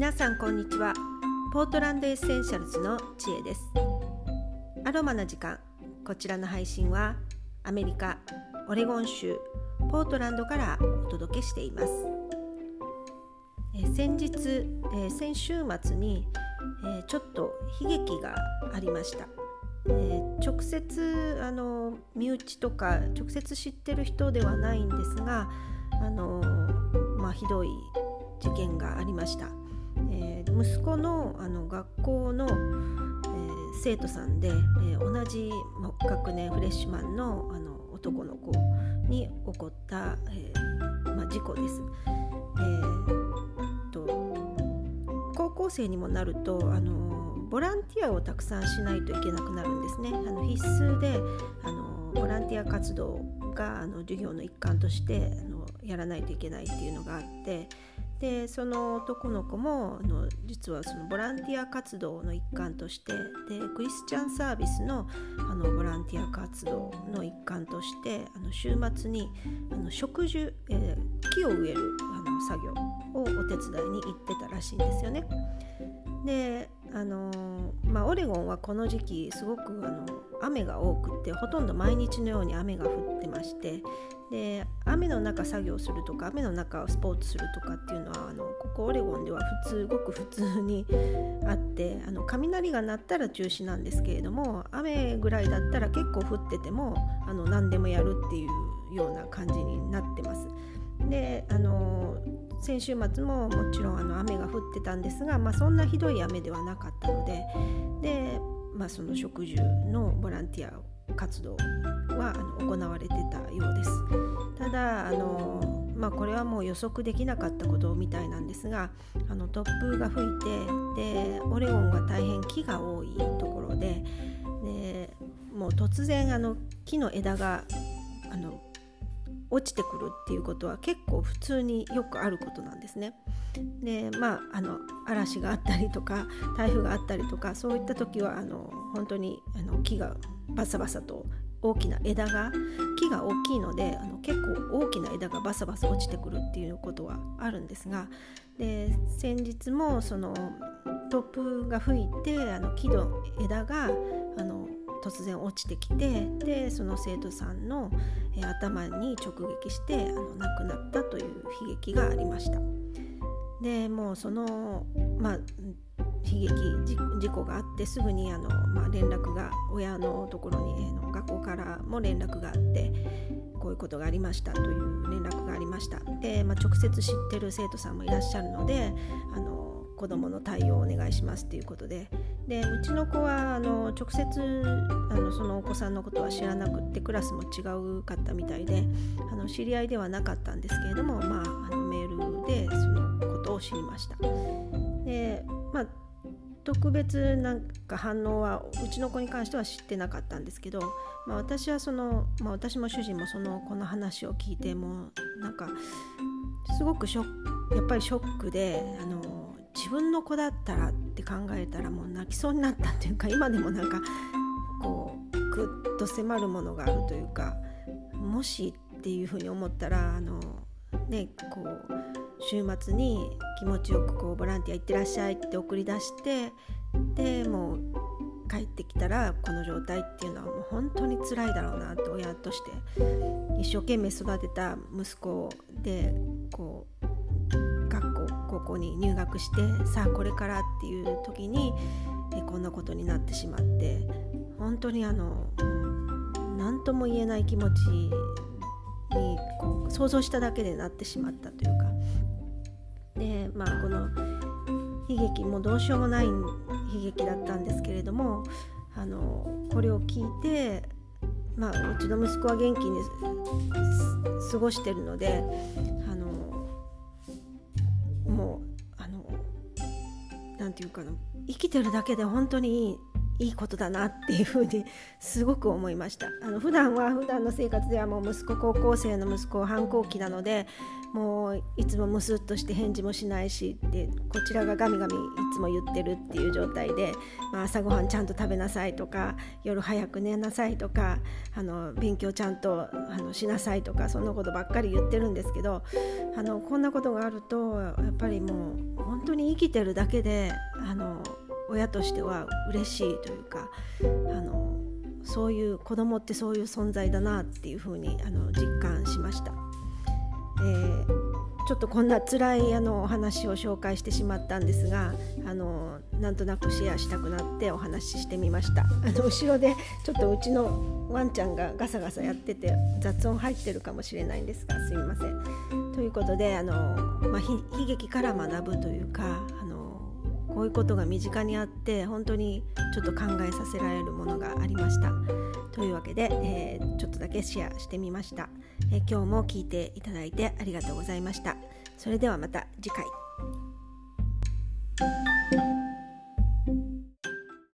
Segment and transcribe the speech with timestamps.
[0.00, 0.94] 皆さんこんにちは。
[1.52, 3.60] ポートランドエッセンシャルズの知恵です。
[4.86, 5.60] アロマな時間。
[6.06, 7.16] こちらの配信は
[7.64, 8.16] アメリカ
[8.66, 9.38] オレゴン州
[9.90, 11.92] ポートランドからお届けしています。
[13.76, 16.26] え先日、え先週末に、
[16.98, 18.34] えちょっと悲劇が
[18.72, 19.28] ありました。
[19.86, 25.50] え直接あの身内とか直接知ってる人ではないんですが
[25.92, 26.40] あの、
[27.18, 27.68] まあ、ひどい
[28.40, 29.50] 事件がありました、
[30.60, 32.54] 息子のあの学校の、えー、
[33.82, 35.50] 生徒さんで、えー、同じ
[36.06, 38.52] 学年フレッシュマンのあの男の子
[39.08, 40.52] に起こった、え
[41.04, 41.82] まあ、事故です。
[42.58, 44.06] えー、と
[45.34, 50.10] 高校生にもなるとあのボランティアをたくさんしないといけなくなるんですね。
[50.12, 51.18] あの必須で
[51.62, 53.20] あのボランティア活動
[53.54, 57.68] があの授業の一環としてあのやらないといけないっていうのがあって
[58.20, 63.12] でその男の子もあの実はそのボランティア活動の一環として
[63.48, 69.30] でクリスチャンサービスのあのボランティア活動の一環としてあの週末に
[69.72, 72.72] あの植樹、えー、木を植えるあの作業
[73.14, 75.24] をお手伝いに行ってたらしいんですよね。
[76.26, 80.06] であのまあ、オレゴンはこの時期すごくあの
[80.42, 83.80] 雨が多くてほとんど毎日のように雨が降ってまして
[84.30, 90.86] で雨の中作業するとか雨の中スポーツするとかっていうのはあのここオレゴンでは普通ごく普通に
[91.46, 96.94] あってあの雷が鳴ったら中止なんですけれども雨ぐらいだったら結構降ってても
[97.26, 100.48] あの何でもやるっていうような感じになってます。
[101.08, 102.16] であの
[102.60, 107.42] 先週末ももちろんあの雨が降ってたんですが、まあ、そんなひどい雨ではなかったので
[108.02, 108.40] で、
[108.74, 109.56] まあ、その植樹
[109.90, 110.78] のボランティア
[111.14, 113.90] 活動はあの行われてたようです。
[114.58, 118.90] ただあの、まあ、これはもう予測できなかったことみたいなんですが
[119.28, 120.26] あの突風が吹い
[120.96, 124.04] てでオレゴンは大変木が多いところで
[124.62, 125.10] で
[125.54, 127.64] もう突然あの木の枝が
[128.30, 128.60] あの
[129.50, 133.14] 落ちてくるっていうことは結構普通によくあることなんですね。
[133.82, 140.16] でまああの嵐があったりとか台風があったりとかそういった時はあの本当にあの木が
[140.48, 141.26] バサバサと
[141.62, 142.52] 大きな枝が
[142.98, 148.08] 木が大きいのであの結構大きな枝がバサバサ落ちてくるっていうことはあるんですが
[148.58, 150.34] で先日もその
[151.10, 153.90] 突風が吹いてあの木の枝が
[154.38, 154.68] あの
[155.02, 157.90] 突然落ちてきてでその生徒さんの、
[158.36, 161.24] え頭に直撃してあの亡くなったという
[161.62, 162.60] 悲劇がありました。
[163.62, 164.86] でもうその、
[165.18, 165.38] まあ、
[166.24, 166.54] 悲劇
[167.20, 172.92] 事故があってすぐにあの、まあ、連絡が親のところに、えの学校からも連絡があって
[173.58, 178.92] こういうことがありましたという連絡がありましたで、まあ、直接知ってる生徒さんもいらっしゃるので
[179.34, 179.69] あの
[180.00, 182.08] 子どもの対応をお願いしますということで
[182.48, 184.22] でうちの子はあの直接
[185.10, 187.60] あのそのお子さんのことは知らなくってクラスも違
[187.98, 188.82] うかったみたいで
[189.30, 194.16] あの知り合いではなかったんですけれども、まあ、あのメールでそのことを知りました。
[195.04, 195.44] で
[195.74, 195.86] まあ
[196.64, 200.80] 特別なんか反応はうちの子に関しては知ってなかったんですけど、
[201.26, 205.68] まあ、私はその、まあ、私も主人もそのこの話を聞いてもなんか
[206.76, 207.24] すごくショ
[207.74, 209.39] やっぱりショックであの
[209.74, 214.00] 自分の子だったらって考えたらもう泣きそうになったっていうか今でもなんか
[214.82, 217.56] こうぐっと迫るものがあるというか
[218.14, 220.40] もしっていうふうに思ったらあの
[221.08, 221.86] ねこう
[222.50, 223.18] 週末に
[223.58, 226.52] 気持ちよくこうボランティア行ってらっしゃいって送り出して
[227.14, 227.80] でもう
[228.50, 232.70] 帰ってきたらこの状態っていうのはもう本当に辛いだろうなと親として
[233.60, 235.50] 一生懸命育てた息子
[235.82, 236.14] で
[236.52, 237.09] こう
[238.60, 241.72] 高校に入学してさあこれからっていう時に
[242.46, 244.00] こんなことになってしまって
[244.58, 245.46] 本当にあの
[246.56, 248.10] 何とも言えない気持ちに
[249.58, 251.84] こう想像しただけでなってしまったというか。
[253.16, 254.08] でまあこの
[255.08, 256.42] 悲劇もどうしようもない悲
[257.02, 258.44] 劇だったんですけれども
[258.96, 260.88] あのこれを聞いて
[261.56, 263.00] まあ、うちの息子は元気に
[264.50, 265.42] 過ごしてるので
[270.60, 271.10] 何て言うかな
[271.48, 272.98] 生きてるだけで本当に
[273.38, 274.84] いいことだなっていうふうに
[275.18, 276.26] すごく思いました。
[276.42, 280.66] あの普段は普段の生活ではもう息子高校生の息子反抗期なので
[281.12, 285.16] もういつもムスッとして返事もしないしでこちらがガミガミい
[285.54, 287.12] つも言ってるっていう状態で、
[287.52, 291.18] まあ、朝ごはんちゃんと食べなさいとか夜早く寝なさいとか
[291.54, 295.82] あの勉強ちゃんとあのしなさいとかそんなことばっかり言ってるんですけど
[296.36, 301.22] あのこんなことがあるとやっぱりもう本当に生きてるだけであの
[301.68, 303.68] 親としては嬉しいというか
[304.02, 304.76] あの
[305.22, 309.52] そういう子供ってそういう存在だなっていうふうにあの実感しました。
[310.62, 311.30] えー
[311.70, 315.14] ちょっとこんな辛いあのお話を紹介してしまったんですが
[315.46, 325.69] あのなんとなくシェアしたくなってお話ししてみましたあの後ろでちょっとうちのワンちゃんがガサガサやってて雑音入ってるかもしれないんですがすみません。
[326.00, 326.72] ということであの、
[327.28, 327.40] まあ、
[327.78, 329.22] 悲劇から学ぶというか
[329.60, 330.00] あの
[330.48, 332.64] こういうことが身近にあって本当に
[332.94, 335.12] ちょっと考えさせられるものがありました。
[335.72, 338.48] というわけで、えー、ちょっとだけシェアしてみました、
[338.90, 341.54] えー、今日も聞いていただいてありがとうございました。
[341.98, 343.04] それではまた次回。